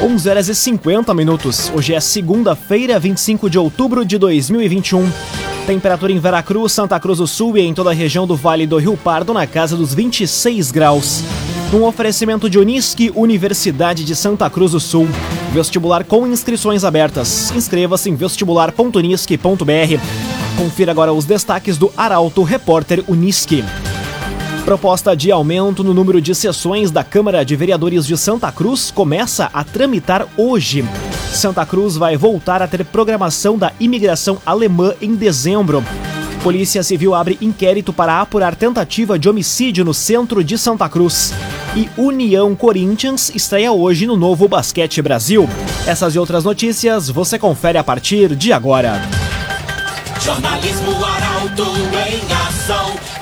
11 0.00 0.30
horas 0.30 0.48
e 0.48 0.54
50 0.54 1.12
minutos. 1.12 1.72
Hoje 1.74 1.92
é 1.92 1.98
segunda-feira, 1.98 3.00
25 3.00 3.50
de 3.50 3.58
outubro 3.58 4.04
de 4.04 4.16
2021. 4.16 5.10
Temperatura 5.66 6.12
em 6.12 6.20
Veracruz, 6.20 6.70
Santa 6.70 7.00
Cruz 7.00 7.18
do 7.18 7.26
Sul 7.26 7.58
e 7.58 7.62
em 7.62 7.74
toda 7.74 7.90
a 7.90 7.94
região 7.94 8.24
do 8.24 8.36
Vale 8.36 8.64
do 8.64 8.78
Rio 8.78 8.96
Pardo 8.96 9.34
na 9.34 9.44
casa 9.44 9.76
dos 9.76 9.92
26 9.92 10.70
graus. 10.70 11.22
Um 11.74 11.82
oferecimento 11.82 12.48
de 12.48 12.60
Unisque, 12.60 13.12
Universidade 13.14 14.04
de 14.04 14.14
Santa 14.14 14.48
Cruz 14.48 14.70
do 14.70 14.78
Sul. 14.78 15.08
Vestibular 15.52 16.04
com 16.04 16.28
inscrições 16.28 16.84
abertas. 16.84 17.50
Inscreva-se 17.50 18.08
em 18.08 18.14
vestibular.unisque.br. 18.14 20.00
Confira 20.56 20.92
agora 20.92 21.12
os 21.12 21.24
destaques 21.24 21.76
do 21.76 21.92
Arauto 21.96 22.44
Repórter 22.44 23.02
Unisque. 23.08 23.64
Proposta 24.68 25.16
de 25.16 25.32
aumento 25.32 25.82
no 25.82 25.94
número 25.94 26.20
de 26.20 26.34
sessões 26.34 26.90
da 26.90 27.02
Câmara 27.02 27.42
de 27.42 27.56
Vereadores 27.56 28.06
de 28.06 28.18
Santa 28.18 28.52
Cruz 28.52 28.90
começa 28.90 29.48
a 29.50 29.64
tramitar 29.64 30.28
hoje. 30.36 30.84
Santa 31.32 31.64
Cruz 31.64 31.96
vai 31.96 32.18
voltar 32.18 32.60
a 32.60 32.68
ter 32.68 32.84
programação 32.84 33.56
da 33.56 33.72
imigração 33.80 34.36
alemã 34.44 34.92
em 35.00 35.14
dezembro. 35.14 35.82
Polícia 36.42 36.82
Civil 36.82 37.14
abre 37.14 37.38
inquérito 37.40 37.94
para 37.94 38.20
apurar 38.20 38.54
tentativa 38.54 39.18
de 39.18 39.26
homicídio 39.26 39.86
no 39.86 39.94
centro 39.94 40.44
de 40.44 40.58
Santa 40.58 40.86
Cruz. 40.86 41.32
E 41.74 41.88
União 41.96 42.54
Corinthians 42.54 43.32
estreia 43.34 43.72
hoje 43.72 44.06
no 44.06 44.18
novo 44.18 44.46
Basquete 44.48 45.00
Brasil. 45.00 45.48
Essas 45.86 46.14
e 46.14 46.18
outras 46.18 46.44
notícias 46.44 47.08
você 47.08 47.38
confere 47.38 47.78
a 47.78 47.82
partir 47.82 48.36
de 48.36 48.52
agora. 48.52 49.00
Jornalismo 50.20 50.92
Arauto 51.02 51.62
em 51.62 52.32
ação. 52.46 53.17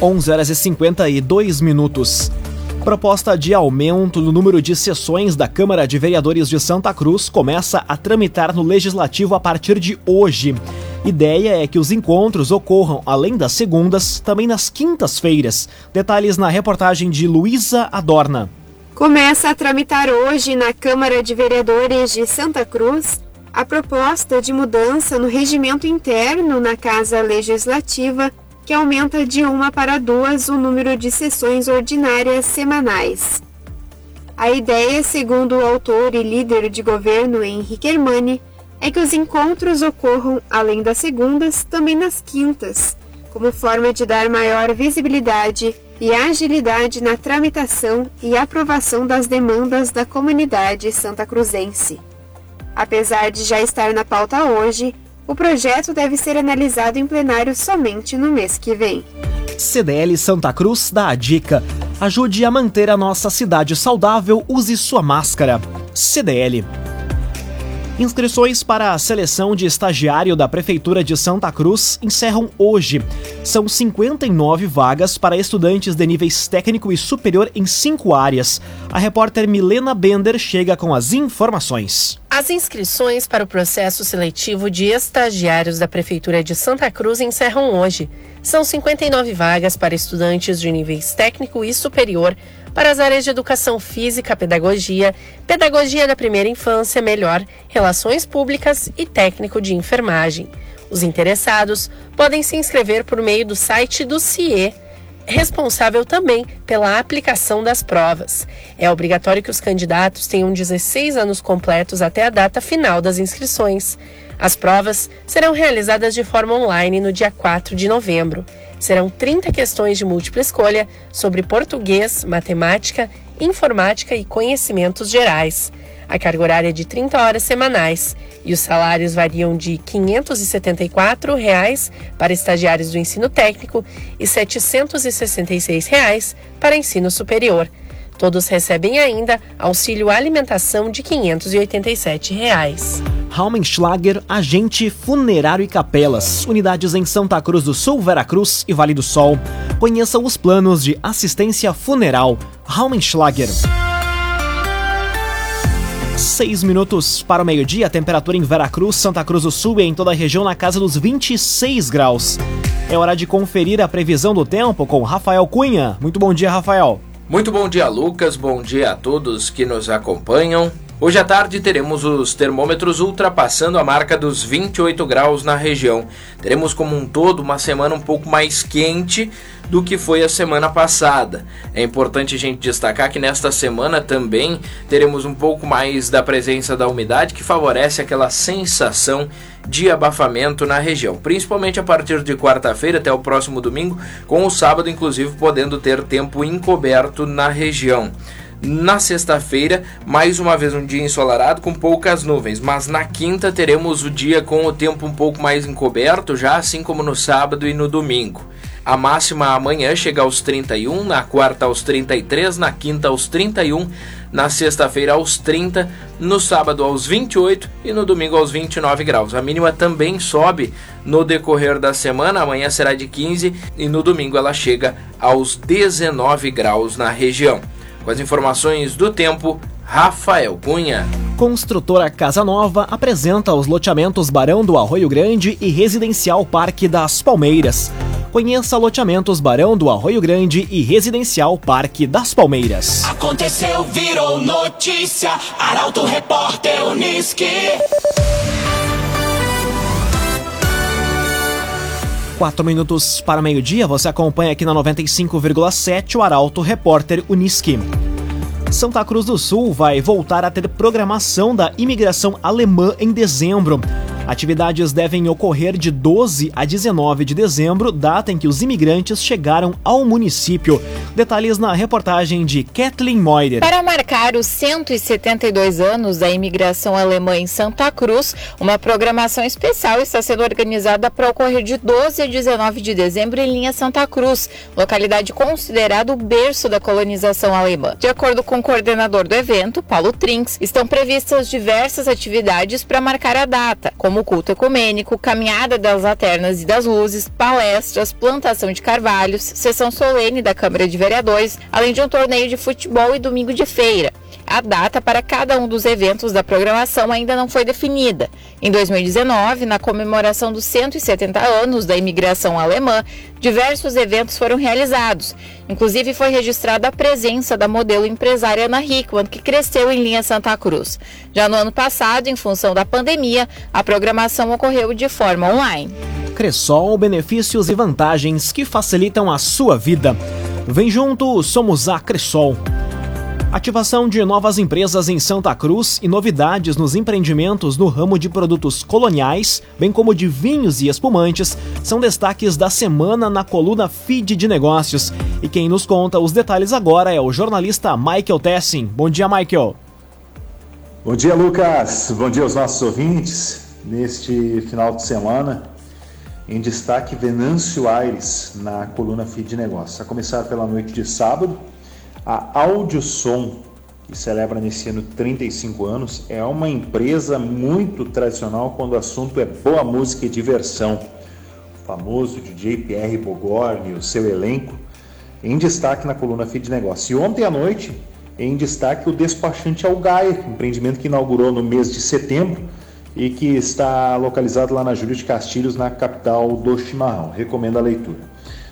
11 0.00 0.30
horas 0.30 0.50
e 0.50 0.54
52 0.54 1.62
minutos. 1.62 2.30
Proposta 2.84 3.36
de 3.36 3.54
aumento 3.54 4.20
no 4.20 4.30
número 4.30 4.60
de 4.60 4.76
sessões 4.76 5.34
da 5.34 5.48
Câmara 5.48 5.88
de 5.88 5.98
Vereadores 5.98 6.50
de 6.50 6.60
Santa 6.60 6.92
Cruz 6.92 7.30
começa 7.30 7.82
a 7.88 7.96
tramitar 7.96 8.54
no 8.54 8.62
Legislativo 8.62 9.34
a 9.34 9.40
partir 9.40 9.80
de 9.80 9.98
hoje. 10.04 10.54
Ideia 11.02 11.62
é 11.62 11.66
que 11.66 11.78
os 11.78 11.90
encontros 11.90 12.50
ocorram, 12.50 13.02
além 13.06 13.38
das 13.38 13.52
segundas, 13.52 14.20
também 14.20 14.46
nas 14.46 14.68
quintas-feiras. 14.68 15.66
Detalhes 15.94 16.36
na 16.36 16.48
reportagem 16.48 17.08
de 17.08 17.26
Luísa 17.26 17.88
Adorna. 17.90 18.50
Começa 18.94 19.48
a 19.48 19.54
tramitar 19.54 20.10
hoje 20.10 20.54
na 20.54 20.74
Câmara 20.74 21.22
de 21.22 21.34
Vereadores 21.34 22.12
de 22.12 22.26
Santa 22.26 22.66
Cruz 22.66 23.20
a 23.52 23.64
proposta 23.64 24.42
de 24.42 24.52
mudança 24.52 25.18
no 25.18 25.26
regimento 25.26 25.86
interno 25.86 26.60
na 26.60 26.76
Casa 26.76 27.22
Legislativa 27.22 28.30
que 28.66 28.74
aumenta 28.74 29.24
de 29.24 29.44
uma 29.44 29.70
para 29.70 29.96
duas 29.96 30.48
o 30.48 30.56
número 30.56 30.96
de 30.96 31.08
sessões 31.08 31.68
ordinárias 31.68 32.44
semanais. 32.44 33.40
A 34.36 34.50
ideia, 34.50 35.04
segundo 35.04 35.54
o 35.54 35.64
autor 35.64 36.16
e 36.16 36.22
líder 36.22 36.68
de 36.68 36.82
governo 36.82 37.44
Henrique 37.44 37.86
Hermani, 37.86 38.42
é 38.80 38.90
que 38.90 38.98
os 38.98 39.12
encontros 39.12 39.82
ocorram, 39.82 40.42
além 40.50 40.82
das 40.82 40.98
segundas, 40.98 41.62
também 41.62 41.94
nas 41.94 42.20
quintas, 42.20 42.96
como 43.32 43.52
forma 43.52 43.92
de 43.92 44.04
dar 44.04 44.28
maior 44.28 44.74
visibilidade 44.74 45.72
e 46.00 46.12
agilidade 46.12 47.00
na 47.00 47.16
tramitação 47.16 48.10
e 48.20 48.36
aprovação 48.36 49.06
das 49.06 49.28
demandas 49.28 49.92
da 49.92 50.04
comunidade 50.04 50.90
santa 50.90 51.24
cruzense. 51.24 52.00
Apesar 52.74 53.30
de 53.30 53.44
já 53.44 53.60
estar 53.62 53.94
na 53.94 54.04
pauta 54.04 54.44
hoje, 54.44 54.92
o 55.26 55.34
projeto 55.34 55.92
deve 55.92 56.16
ser 56.16 56.36
analisado 56.36 56.98
em 56.98 57.06
plenário 57.06 57.54
somente 57.54 58.16
no 58.16 58.30
mês 58.30 58.58
que 58.58 58.74
vem. 58.74 59.04
CDL 59.58 60.16
Santa 60.16 60.52
Cruz 60.52 60.90
dá 60.90 61.08
a 61.08 61.14
dica. 61.14 61.62
Ajude 62.00 62.44
a 62.44 62.50
manter 62.50 62.90
a 62.90 62.96
nossa 62.96 63.30
cidade 63.30 63.74
saudável, 63.74 64.44
use 64.48 64.76
sua 64.76 65.02
máscara. 65.02 65.60
CDL. 65.94 66.64
Inscrições 67.98 68.62
para 68.62 68.92
a 68.92 68.98
seleção 68.98 69.56
de 69.56 69.64
estagiário 69.64 70.36
da 70.36 70.46
Prefeitura 70.46 71.02
de 71.02 71.16
Santa 71.16 71.50
Cruz 71.50 71.98
encerram 72.02 72.50
hoje. 72.58 73.02
São 73.42 73.66
59 73.66 74.66
vagas 74.66 75.16
para 75.16 75.38
estudantes 75.38 75.94
de 75.94 76.06
níveis 76.06 76.46
técnico 76.46 76.92
e 76.92 76.96
superior 76.98 77.50
em 77.54 77.64
cinco 77.64 78.14
áreas. 78.14 78.60
A 78.92 78.98
repórter 78.98 79.48
Milena 79.48 79.94
Bender 79.94 80.38
chega 80.38 80.76
com 80.76 80.94
as 80.94 81.14
informações. 81.14 82.20
As 82.38 82.50
inscrições 82.50 83.26
para 83.26 83.44
o 83.44 83.46
processo 83.46 84.04
seletivo 84.04 84.70
de 84.70 84.84
estagiários 84.84 85.78
da 85.78 85.88
Prefeitura 85.88 86.44
de 86.44 86.54
Santa 86.54 86.90
Cruz 86.90 87.18
encerram 87.18 87.72
hoje. 87.72 88.10
São 88.42 88.62
59 88.62 89.32
vagas 89.32 89.74
para 89.74 89.94
estudantes 89.94 90.60
de 90.60 90.70
níveis 90.70 91.14
técnico 91.14 91.64
e 91.64 91.72
superior 91.72 92.36
para 92.74 92.90
as 92.90 93.00
áreas 93.00 93.24
de 93.24 93.30
educação 93.30 93.80
física, 93.80 94.36
pedagogia, 94.36 95.14
pedagogia 95.46 96.06
da 96.06 96.14
primeira 96.14 96.46
infância, 96.46 97.00
melhor, 97.00 97.42
relações 97.68 98.26
públicas 98.26 98.90
e 98.98 99.06
técnico 99.06 99.58
de 99.58 99.74
enfermagem. 99.74 100.46
Os 100.90 101.02
interessados 101.02 101.90
podem 102.14 102.42
se 102.42 102.54
inscrever 102.54 103.02
por 103.02 103.22
meio 103.22 103.46
do 103.46 103.56
site 103.56 104.04
do 104.04 104.20
CIE 104.20 104.74
responsável 105.26 106.04
também 106.04 106.46
pela 106.64 106.98
aplicação 106.98 107.62
das 107.62 107.82
provas. 107.82 108.46
É 108.78 108.90
obrigatório 108.90 109.42
que 109.42 109.50
os 109.50 109.60
candidatos 109.60 110.26
tenham 110.26 110.52
16 110.52 111.16
anos 111.16 111.40
completos 111.40 112.00
até 112.00 112.26
a 112.26 112.30
data 112.30 112.60
final 112.60 113.02
das 113.02 113.18
inscrições. 113.18 113.98
As 114.38 114.54
provas 114.54 115.10
serão 115.26 115.52
realizadas 115.52 116.14
de 116.14 116.22
forma 116.22 116.54
online 116.54 117.00
no 117.00 117.12
dia 117.12 117.30
4 117.30 117.74
de 117.74 117.88
novembro. 117.88 118.44
Serão 118.78 119.08
30 119.08 119.50
questões 119.50 119.98
de 119.98 120.04
múltipla 120.04 120.42
escolha 120.42 120.86
sobre 121.10 121.42
português, 121.42 122.24
matemática, 122.24 123.10
informática 123.40 124.14
e 124.14 124.24
conhecimentos 124.24 125.10
gerais. 125.10 125.72
A 126.08 126.18
carga 126.18 126.42
horária 126.42 126.68
é 126.68 126.72
de 126.72 126.84
30 126.84 127.20
horas 127.20 127.42
semanais 127.42 128.16
e 128.44 128.52
os 128.52 128.60
salários 128.60 129.14
variam 129.14 129.56
de 129.56 129.78
574 129.78 131.34
reais 131.34 131.90
para 132.16 132.32
estagiários 132.32 132.92
do 132.92 132.98
ensino 132.98 133.28
técnico 133.28 133.84
e 134.18 134.26
766 134.26 135.86
reais 135.86 136.36
para 136.60 136.76
ensino 136.76 137.10
superior. 137.10 137.68
Todos 138.18 138.48
recebem 138.48 138.98
ainda 138.98 139.40
auxílio 139.58 140.08
alimentação 140.08 140.90
de 140.90 141.02
587 141.02 142.32
reais. 142.32 143.02
Raumenschlager, 143.28 144.22
agente 144.26 144.88
funerário 144.88 145.62
e 145.62 145.68
capelas, 145.68 146.46
unidades 146.46 146.94
em 146.94 147.04
Santa 147.04 147.40
Cruz 147.42 147.64
do 147.64 147.74
Sul, 147.74 148.00
Veracruz 148.00 148.64
e 148.66 148.72
Vale 148.72 148.94
do 148.94 149.02
Sol. 149.02 149.38
Conheça 149.78 150.18
os 150.18 150.38
planos 150.38 150.82
de 150.82 150.98
assistência 151.02 151.74
funeral. 151.74 152.38
Raumenschlager. 152.64 153.50
Seis 156.16 156.62
minutos 156.62 157.22
para 157.22 157.42
o 157.42 157.46
meio-dia, 157.46 157.90
temperatura 157.90 158.38
em 158.38 158.42
Veracruz, 158.42 158.96
Santa 158.96 159.22
Cruz 159.22 159.42
do 159.42 159.50
Sul 159.50 159.80
e 159.80 159.82
em 159.82 159.92
toda 159.92 160.12
a 160.12 160.14
região 160.14 160.42
na 160.42 160.54
casa 160.54 160.80
dos 160.80 160.96
26 160.96 161.90
graus. 161.90 162.38
É 162.88 162.96
hora 162.96 163.14
de 163.14 163.26
conferir 163.26 163.82
a 163.82 163.88
previsão 163.88 164.32
do 164.32 164.44
tempo 164.44 164.86
com 164.86 165.02
Rafael 165.02 165.46
Cunha. 165.46 165.98
Muito 166.00 166.18
bom 166.18 166.32
dia, 166.32 166.50
Rafael. 166.50 167.00
Muito 167.28 167.52
bom 167.52 167.68
dia, 167.68 167.86
Lucas. 167.88 168.34
Bom 168.34 168.62
dia 168.62 168.92
a 168.92 168.96
todos 168.96 169.50
que 169.50 169.66
nos 169.66 169.90
acompanham. 169.90 170.72
Hoje 170.98 171.18
à 171.18 171.24
tarde 171.24 171.60
teremos 171.60 172.04
os 172.04 172.32
termômetros 172.32 173.00
ultrapassando 173.00 173.78
a 173.78 173.84
marca 173.84 174.16
dos 174.16 174.42
28 174.42 175.04
graus 175.04 175.44
na 175.44 175.54
região. 175.54 176.06
Teremos 176.40 176.72
como 176.72 176.96
um 176.96 177.06
todo 177.06 177.40
uma 177.40 177.58
semana 177.58 177.94
um 177.94 178.00
pouco 178.00 178.26
mais 178.26 178.62
quente 178.62 179.30
do 179.68 179.82
que 179.82 179.98
foi 179.98 180.22
a 180.22 180.28
semana 180.28 180.70
passada. 180.70 181.44
É 181.74 181.82
importante 181.82 182.34
a 182.34 182.38
gente 182.38 182.60
destacar 182.60 183.10
que 183.10 183.18
nesta 183.18 183.52
semana 183.52 184.00
também 184.00 184.58
teremos 184.88 185.26
um 185.26 185.34
pouco 185.34 185.66
mais 185.66 186.08
da 186.08 186.22
presença 186.22 186.74
da 186.74 186.88
umidade 186.88 187.34
que 187.34 187.44
favorece 187.44 188.00
aquela 188.00 188.30
sensação 188.30 189.28
de 189.68 189.90
abafamento 189.90 190.64
na 190.64 190.78
região, 190.78 191.16
principalmente 191.16 191.78
a 191.78 191.82
partir 191.82 192.22
de 192.22 192.34
quarta-feira 192.36 192.96
até 192.96 193.12
o 193.12 193.18
próximo 193.18 193.60
domingo, 193.60 193.98
com 194.26 194.46
o 194.46 194.50
sábado 194.50 194.88
inclusive 194.88 195.36
podendo 195.36 195.76
ter 195.76 196.02
tempo 196.04 196.42
encoberto 196.42 197.26
na 197.26 197.48
região. 197.48 198.12
Na 198.62 198.98
sexta-feira, 198.98 199.84
mais 200.06 200.40
uma 200.40 200.56
vez 200.56 200.72
um 200.72 200.84
dia 200.84 201.02
ensolarado 201.02 201.60
com 201.60 201.74
poucas 201.74 202.24
nuvens, 202.24 202.58
mas 202.58 202.86
na 202.86 203.04
quinta 203.04 203.52
teremos 203.52 204.02
o 204.02 204.10
dia 204.10 204.40
com 204.40 204.64
o 204.64 204.72
tempo 204.72 205.06
um 205.06 205.12
pouco 205.12 205.40
mais 205.42 205.66
encoberto, 205.66 206.34
já 206.34 206.56
assim 206.56 206.82
como 206.82 207.02
no 207.02 207.14
sábado 207.14 207.68
e 207.68 207.74
no 207.74 207.86
domingo. 207.86 208.42
A 208.82 208.96
máxima 208.96 209.48
amanhã 209.48 209.94
chega 209.94 210.22
aos 210.22 210.40
31, 210.40 211.04
na 211.04 211.22
quarta 211.22 211.66
aos 211.66 211.82
33, 211.82 212.56
na 212.56 212.72
quinta 212.72 213.08
aos 213.08 213.28
31, 213.28 213.88
na 214.32 214.48
sexta-feira 214.48 215.12
aos 215.12 215.36
30, 215.38 215.90
no 216.18 216.40
sábado 216.40 216.82
aos 216.82 217.06
28 217.06 217.68
e 217.84 217.92
no 217.92 218.06
domingo 218.06 218.36
aos 218.36 218.50
29 218.50 219.04
graus. 219.04 219.34
A 219.34 219.42
mínima 219.42 219.72
também 219.72 220.18
sobe 220.18 220.72
no 221.04 221.24
decorrer 221.24 221.78
da 221.78 221.92
semana, 221.92 222.40
amanhã 222.40 222.70
será 222.70 222.94
de 222.94 223.06
15 223.06 223.54
e 223.76 223.88
no 223.88 224.02
domingo 224.02 224.38
ela 224.38 224.52
chega 224.54 224.96
aos 225.20 225.56
19 225.56 226.50
graus 226.52 226.96
na 226.96 227.10
região. 227.10 227.60
Com 228.06 228.12
as 228.12 228.20
informações 228.20 228.94
do 228.94 229.12
tempo, 229.12 229.60
Rafael 229.84 230.56
Cunha. 230.64 231.04
Construtora 231.36 232.08
Casa 232.08 232.44
Nova 232.44 232.86
apresenta 232.88 233.52
os 233.52 233.66
loteamentos 233.66 234.30
Barão 234.30 234.64
do 234.64 234.78
Arroio 234.78 235.08
Grande 235.08 235.58
e 235.60 235.70
Residencial 235.70 236.46
Parque 236.46 236.86
das 236.86 237.20
Palmeiras. 237.20 237.90
Conheça 238.30 238.78
loteamentos 238.78 239.40
Barão 239.40 239.76
do 239.76 239.90
Arroio 239.90 240.20
Grande 240.20 240.68
e 240.70 240.82
Residencial 240.82 241.58
Parque 241.58 242.06
das 242.06 242.32
Palmeiras. 242.32 243.04
Aconteceu, 243.06 243.82
virou 243.82 244.38
notícia. 244.40 245.32
Arauto 245.58 246.04
Repórter 246.04 246.86
Uniski. 246.86 247.50
Quatro 252.38 252.62
minutos 252.62 253.22
para 253.22 253.40
meio-dia, 253.40 253.86
você 253.86 254.08
acompanha 254.08 254.52
aqui 254.52 254.62
na 254.66 254.74
95,7 254.74 256.16
o 256.16 256.22
Arauto 256.22 256.60
Repórter 256.60 257.24
Uniski. 257.30 257.78
Santa 258.70 259.02
Cruz 259.06 259.24
do 259.24 259.38
Sul 259.38 259.72
vai 259.72 260.02
voltar 260.02 260.44
a 260.44 260.50
ter 260.50 260.68
programação 260.68 261.56
da 261.56 261.72
imigração 261.78 262.38
alemã 262.42 262.94
em 262.98 263.10
dezembro. 263.10 263.80
Atividades 264.26 264.92
devem 264.92 265.28
ocorrer 265.28 265.78
de 265.78 265.88
12 265.88 266.50
a 266.54 266.64
19 266.64 267.24
de 267.24 267.32
dezembro, 267.32 267.92
data 267.92 268.32
em 268.32 268.38
que 268.38 268.48
os 268.48 268.60
imigrantes 268.60 269.22
chegaram 269.22 269.72
ao 269.84 270.04
município. 270.04 270.82
Detalhes 271.14 271.58
na 271.58 271.72
reportagem 271.72 272.44
de 272.44 272.64
Kathleen 272.64 273.18
Moider. 273.18 273.60
Para 273.60 273.84
marcar 273.84 274.34
os 274.34 274.46
172 274.46 275.80
anos 275.80 276.18
da 276.18 276.28
imigração 276.28 276.96
alemã 276.96 277.36
em 277.36 277.46
Santa 277.46 277.90
Cruz, 277.92 278.34
uma 278.58 278.78
programação 278.78 279.44
especial 279.44 280.00
está 280.00 280.20
sendo 280.20 280.42
organizada 280.42 281.08
para 281.08 281.30
ocorrer 281.30 281.62
de 281.62 281.76
12 281.76 282.20
a 282.20 282.26
19 282.26 282.80
de 282.80 282.94
dezembro 282.94 283.40
em 283.40 283.50
linha 283.50 283.72
Santa 283.72 284.06
Cruz, 284.08 284.50
localidade 284.76 285.32
considerada 285.32 286.12
o 286.12 286.16
berço 286.16 286.68
da 286.68 286.80
colonização 286.80 287.54
alemã. 287.54 287.94
De 287.98 288.08
acordo 288.08 288.42
com 288.42 288.58
o 288.58 288.62
coordenador 288.62 289.26
do 289.26 289.34
evento, 289.34 289.82
Paulo 289.82 290.12
Trinks, 290.12 290.58
estão 290.60 290.84
previstas 290.84 291.48
diversas 291.48 292.08
atividades 292.08 292.82
para 292.82 293.00
marcar 293.00 293.36
a 293.36 293.46
data, 293.46 293.92
como 293.96 294.15
como 294.16 294.24
culto 294.24 294.52
ecumênico, 294.52 295.18
caminhada 295.18 295.76
das 295.76 296.02
laternas 296.02 296.62
e 296.62 296.64
das 296.64 296.86
luzes, 296.86 297.28
palestras, 297.28 298.12
plantação 298.14 298.72
de 298.72 298.80
carvalhos, 298.80 299.42
sessão 299.42 299.90
solene 299.90 300.40
da 300.40 300.54
Câmara 300.54 300.88
de 300.88 300.96
Vereadores, 300.96 301.58
além 301.70 301.92
de 301.92 302.00
um 302.00 302.08
torneio 302.08 302.48
de 302.48 302.56
futebol 302.56 303.14
e 303.14 303.18
domingo 303.18 303.52
de 303.52 303.66
feira. 303.66 304.10
A 304.46 304.60
data 304.60 305.02
para 305.02 305.20
cada 305.20 305.58
um 305.58 305.66
dos 305.66 305.84
eventos 305.84 306.32
da 306.32 306.44
programação 306.44 307.10
ainda 307.10 307.34
não 307.34 307.48
foi 307.48 307.64
definida. 307.64 308.30
Em 308.62 308.70
2019, 308.70 309.66
na 309.66 309.78
comemoração 309.78 310.52
dos 310.52 310.64
170 310.64 311.40
anos 311.40 311.84
da 311.84 311.96
imigração 311.96 312.58
alemã, 312.58 313.04
diversos 313.40 313.96
eventos 313.96 314.38
foram 314.38 314.56
realizados. 314.56 315.34
Inclusive, 315.68 316.14
foi 316.14 316.30
registrada 316.30 316.88
a 316.88 316.92
presença 316.92 317.56
da 317.56 317.66
modelo 317.66 318.06
empresária 318.06 318.66
Ana 318.66 318.82
Hickman, 318.82 319.26
que 319.26 319.42
cresceu 319.42 319.90
em 319.90 320.00
linha 320.00 320.22
Santa 320.22 320.56
Cruz. 320.56 320.98
Já 321.34 321.48
no 321.48 321.56
ano 321.56 321.72
passado, 321.72 322.28
em 322.28 322.36
função 322.36 322.72
da 322.72 322.84
pandemia, 322.84 323.48
a 323.72 323.82
programação 323.82 324.52
ocorreu 324.52 324.94
de 324.94 325.08
forma 325.08 325.52
online. 325.52 325.92
Cressol, 326.36 326.96
benefícios 326.96 327.68
e 327.68 327.74
vantagens 327.74 328.52
que 328.52 328.64
facilitam 328.64 329.30
a 329.30 329.38
sua 329.38 329.76
vida. 329.76 330.16
Vem 330.68 330.88
junto, 330.88 331.42
somos 331.42 331.88
a 331.88 331.98
Cressol. 331.98 332.56
Ativação 333.56 334.06
de 334.06 334.22
novas 334.22 334.58
empresas 334.58 335.08
em 335.08 335.18
Santa 335.18 335.54
Cruz 335.54 335.98
e 336.02 336.08
novidades 336.08 336.76
nos 336.76 336.94
empreendimentos 336.94 337.78
no 337.78 337.86
ramo 337.86 338.18
de 338.18 338.28
produtos 338.28 338.82
coloniais, 338.82 339.62
bem 339.80 339.90
como 339.90 340.14
de 340.14 340.28
vinhos 340.28 340.82
e 340.82 340.88
espumantes, 340.88 341.56
são 341.82 341.98
destaques 341.98 342.54
da 342.54 342.68
semana 342.68 343.30
na 343.30 343.42
coluna 343.42 343.88
Feed 343.88 344.36
de 344.36 344.46
Negócios. 344.46 345.10
E 345.40 345.48
quem 345.48 345.70
nos 345.70 345.86
conta 345.86 346.18
os 346.20 346.32
detalhes 346.32 346.74
agora 346.74 347.14
é 347.14 347.18
o 347.18 347.32
jornalista 347.32 347.96
Michael 347.96 348.38
Tessin. 348.38 348.84
Bom 348.84 349.08
dia, 349.08 349.26
Michael. 349.26 349.74
Bom 351.02 351.16
dia, 351.16 351.34
Lucas. 351.34 352.12
Bom 352.14 352.28
dia 352.28 352.42
aos 352.42 352.56
nossos 352.56 352.82
ouvintes. 352.82 353.68
Neste 353.86 354.60
final 354.68 354.94
de 354.94 355.02
semana, 355.02 355.62
em 356.46 356.60
destaque, 356.60 357.16
Venâncio 357.16 357.88
Aires 357.88 358.52
na 358.56 358.84
coluna 358.88 359.24
Feed 359.24 359.48
de 359.48 359.56
Negócios. 359.56 359.98
A 359.98 360.04
começar 360.04 360.44
pela 360.44 360.66
noite 360.66 360.92
de 360.92 361.06
sábado 361.06 361.58
a 362.26 362.60
Audiosom, 362.60 363.62
que 364.08 364.18
celebra 364.18 364.60
nesse 364.60 364.88
ano 364.88 365.00
35 365.16 365.86
anos, 365.86 366.24
é 366.28 366.42
uma 366.42 366.68
empresa 366.68 367.38
muito 367.38 368.04
tradicional 368.06 368.74
quando 368.76 368.94
o 368.94 368.96
assunto 368.96 369.38
é 369.40 369.44
boa 369.44 369.84
música 369.84 370.26
e 370.26 370.28
diversão. 370.28 370.94
O 370.96 371.86
famoso 371.86 372.40
DJ 372.40 372.78
Pierre 372.78 373.16
Bogorni 373.16 373.90
e 373.90 373.92
o 373.92 374.02
seu 374.02 374.28
elenco 374.28 374.76
em 375.40 375.56
destaque 375.56 376.04
na 376.04 376.14
coluna 376.14 376.44
Feed 376.46 376.68
Negócio. 376.68 377.16
E 377.16 377.22
ontem 377.22 377.44
à 377.44 377.50
noite, 377.50 377.92
em 378.36 378.56
destaque, 378.56 379.08
o 379.08 379.12
Despachante 379.12 379.86
Algaia, 379.86 380.44
empreendimento 380.48 380.98
que 380.98 381.06
inaugurou 381.06 381.52
no 381.52 381.62
mês 381.62 381.92
de 381.92 382.00
setembro 382.00 382.60
e 383.14 383.30
que 383.30 383.54
está 383.54 384.16
localizado 384.16 384.74
lá 384.74 384.82
na 384.82 384.96
Júlia 384.96 385.14
de 385.14 385.24
Castilhos, 385.24 385.76
na 385.76 385.90
capital 385.90 386.56
do 386.56 386.76
Chimarrão. 386.76 387.30
Recomendo 387.30 387.78
a 387.78 387.82
leitura. 387.82 388.18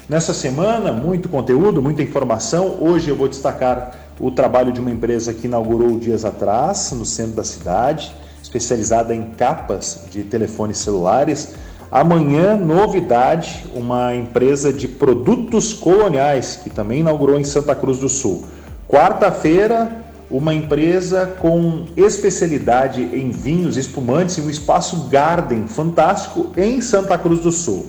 Nessa 0.06 0.34
semana, 0.34 0.92
muito 0.92 1.30
conteúdo, 1.30 1.80
muita 1.80 2.02
informação. 2.02 2.76
Hoje 2.78 3.08
eu 3.08 3.16
vou 3.16 3.26
destacar 3.26 3.92
o 4.20 4.30
trabalho 4.30 4.70
de 4.70 4.78
uma 4.78 4.90
empresa 4.90 5.32
que 5.32 5.46
inaugurou 5.46 5.98
dias 5.98 6.26
atrás, 6.26 6.92
no 6.92 7.06
centro 7.06 7.36
da 7.36 7.44
cidade, 7.44 8.14
especializada 8.42 9.14
em 9.14 9.30
capas 9.30 10.04
de 10.10 10.22
telefones 10.22 10.76
celulares. 10.76 11.54
Amanhã, 11.90 12.54
novidade, 12.54 13.64
uma 13.74 14.14
empresa 14.14 14.70
de 14.70 14.86
produtos 14.86 15.72
coloniais, 15.72 16.60
que 16.62 16.68
também 16.68 17.00
inaugurou 17.00 17.40
em 17.40 17.44
Santa 17.44 17.74
Cruz 17.74 17.98
do 17.98 18.08
Sul. 18.10 18.44
Quarta-feira, 18.86 20.04
uma 20.30 20.52
empresa 20.52 21.34
com 21.40 21.86
especialidade 21.96 23.00
em 23.00 23.30
vinhos 23.30 23.78
espumantes 23.78 24.36
e 24.36 24.42
um 24.42 24.50
espaço 24.50 25.08
garden 25.08 25.66
fantástico 25.66 26.52
em 26.58 26.82
Santa 26.82 27.16
Cruz 27.16 27.40
do 27.40 27.50
Sul. 27.50 27.86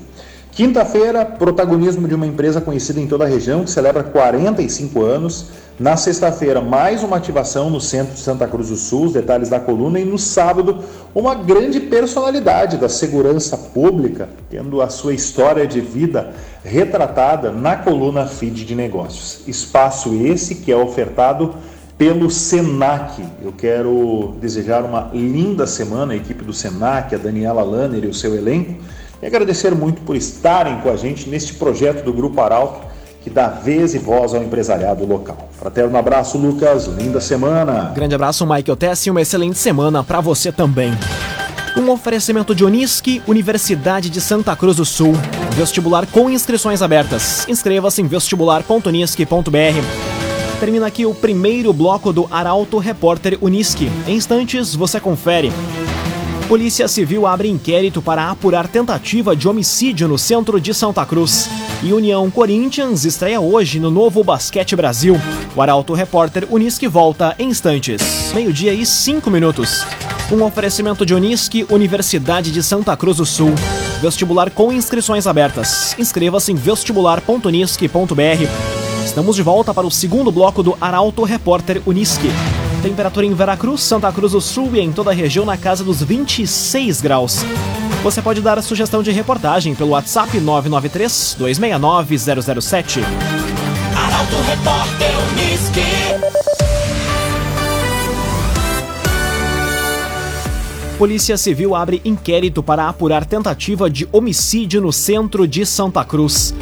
Quinta-feira, 0.55 1.25
protagonismo 1.25 2.07
de 2.07 2.15
uma 2.15 2.25
empresa 2.25 2.61
conhecida 2.61 3.01
em 3.01 3.07
toda 3.07 3.25
a 3.25 3.27
região 3.27 3.65
que 3.65 3.69
celebra 3.69 4.01
45 4.01 5.03
anos. 5.03 5.47
Na 5.77 5.97
sexta-feira, 5.97 6.61
mais 6.61 7.03
uma 7.03 7.17
ativação 7.17 7.69
no 7.69 7.81
centro 7.81 8.13
de 8.13 8.21
Santa 8.21 8.47
Cruz 8.47 8.69
do 8.69 8.77
Sul, 8.77 9.07
os 9.07 9.11
detalhes 9.11 9.49
da 9.49 9.59
coluna. 9.59 9.99
E 9.99 10.05
no 10.05 10.17
sábado, 10.17 10.79
uma 11.13 11.35
grande 11.35 11.81
personalidade 11.81 12.77
da 12.77 12.87
segurança 12.87 13.57
pública, 13.57 14.29
tendo 14.49 14.81
a 14.81 14.87
sua 14.87 15.13
história 15.13 15.67
de 15.67 15.81
vida 15.81 16.31
retratada 16.63 17.51
na 17.51 17.75
coluna 17.75 18.25
Feed 18.25 18.63
de 18.63 18.75
Negócios. 18.75 19.41
Espaço 19.45 20.15
esse 20.23 20.55
que 20.55 20.71
é 20.71 20.77
ofertado 20.77 21.53
pelo 21.97 22.31
Senac. 22.31 23.21
Eu 23.43 23.51
quero 23.51 24.35
desejar 24.39 24.85
uma 24.85 25.11
linda 25.13 25.67
semana 25.67 26.13
à 26.13 26.15
equipe 26.15 26.45
do 26.45 26.53
Senac, 26.53 27.13
a 27.13 27.17
Daniela 27.17 27.61
Lanner 27.61 28.05
e 28.05 28.07
o 28.07 28.13
seu 28.13 28.33
elenco 28.33 28.75
e 29.21 29.25
agradecer 29.25 29.73
muito 29.73 30.01
por 30.01 30.15
estarem 30.15 30.79
com 30.81 30.89
a 30.89 30.95
gente 30.95 31.29
neste 31.29 31.53
projeto 31.53 32.03
do 32.03 32.13
Grupo 32.13 32.39
Arauto, 32.41 32.85
que 33.21 33.29
dá 33.29 33.47
vez 33.47 33.95
e 33.95 33.97
voz 33.97 34.33
ao 34.33 34.43
empresariado 34.43 35.05
local. 35.05 35.49
Fraterno 35.51 35.97
abraço, 35.97 36.37
Lucas. 36.37 36.85
Linda 36.85 37.19
semana. 37.19 37.91
Grande 37.95 38.13
abraço, 38.13 38.45
Michael 38.45 38.75
Tess, 38.75 39.07
e 39.07 39.09
uma 39.09 39.21
excelente 39.21 39.57
semana 39.57 40.03
para 40.03 40.21
você 40.21 40.51
também. 40.51 40.93
Um 41.75 41.89
oferecimento 41.89 42.55
de 42.55 42.63
Unisque, 42.63 43.21
Universidade 43.27 44.09
de 44.09 44.21
Santa 44.21 44.55
Cruz 44.55 44.77
do 44.77 44.85
Sul. 44.85 45.13
Vestibular 45.55 46.05
com 46.05 46.29
inscrições 46.29 46.81
abertas. 46.81 47.45
Inscreva-se 47.49 48.01
em 48.01 48.07
vestibular.unisque.br. 48.07 50.25
Termina 50.59 50.87
aqui 50.87 51.05
o 51.05 51.13
primeiro 51.13 51.73
bloco 51.73 52.13
do 52.13 52.27
Arauto 52.31 52.77
Repórter 52.77 53.37
Unisque. 53.41 53.91
Em 54.07 54.15
instantes, 54.15 54.73
você 54.73 55.01
confere. 55.01 55.51
Polícia 56.47 56.87
Civil 56.87 57.25
abre 57.25 57.49
inquérito 57.49 58.03
para 58.03 58.29
apurar 58.29 58.67
tentativa 58.67 59.35
de 59.35 59.47
homicídio 59.47 60.07
no 60.07 60.15
centro 60.15 60.61
de 60.61 60.75
Santa 60.75 61.03
Cruz. 61.03 61.49
E 61.81 61.91
União 61.91 62.29
Corinthians 62.29 63.03
estreia 63.03 63.41
hoje 63.41 63.79
no 63.79 63.89
Novo 63.89 64.23
Basquete 64.23 64.75
Brasil. 64.75 65.19
O 65.55 65.61
Arauto 65.61 65.93
Repórter 65.93 66.47
Unisque 66.51 66.87
volta 66.87 67.35
em 67.39 67.49
instantes. 67.49 68.31
Meio-dia 68.35 68.73
e 68.73 68.85
cinco 68.85 69.31
minutos. 69.31 69.83
Um 70.31 70.43
oferecimento 70.43 71.03
de 71.03 71.15
Unisque, 71.15 71.65
Universidade 71.67 72.51
de 72.51 72.61
Santa 72.61 72.95
Cruz 72.95 73.17
do 73.17 73.25
Sul. 73.25 73.51
Vestibular 73.99 74.51
com 74.51 74.71
inscrições 74.71 75.25
abertas. 75.25 75.95
Inscreva-se 75.97 76.51
em 76.51 76.55
vestibular.unisque.br. 76.55 79.03
Estamos 79.03 79.35
de 79.35 79.41
volta 79.41 79.73
para 79.73 79.87
o 79.87 79.91
segundo 79.91 80.31
bloco 80.31 80.61
do 80.61 80.77
Arauto 80.79 81.23
Repórter 81.23 81.81
Unisque. 81.87 82.29
Temperatura 82.85 83.25
em 83.25 83.33
Veracruz, 83.33 83.81
Santa 83.81 84.11
Cruz 84.11 84.33
do 84.33 84.39
Sul 84.39 84.75
e 84.75 84.79
em 84.79 84.91
toda 84.91 85.09
a 85.09 85.13
região 85.13 85.43
na 85.43 85.57
casa 85.57 85.83
dos 85.83 86.03
26 86.03 87.01
graus. 87.01 87.43
Você 88.03 88.21
pode 88.21 88.41
dar 88.41 88.59
a 88.59 88.61
sugestão 88.61 89.01
de 89.01 89.09
reportagem 89.09 89.73
pelo 89.73 89.89
WhatsApp 89.89 90.39
993 90.39 91.35
269 91.35 92.15
007. 92.61 92.99
Arauto 93.97 94.35
Repórter 94.47 95.15
Polícia 100.99 101.37
Civil 101.37 101.75
abre 101.75 102.01
inquérito 102.05 102.61
para 102.61 102.87
apurar 102.87 103.25
tentativa 103.25 103.89
de 103.89 104.07
homicídio 104.11 104.79
no 104.79 104.93
centro 104.93 105.47
de 105.47 105.65
Santa 105.65 106.05
Cruz. 106.05 106.53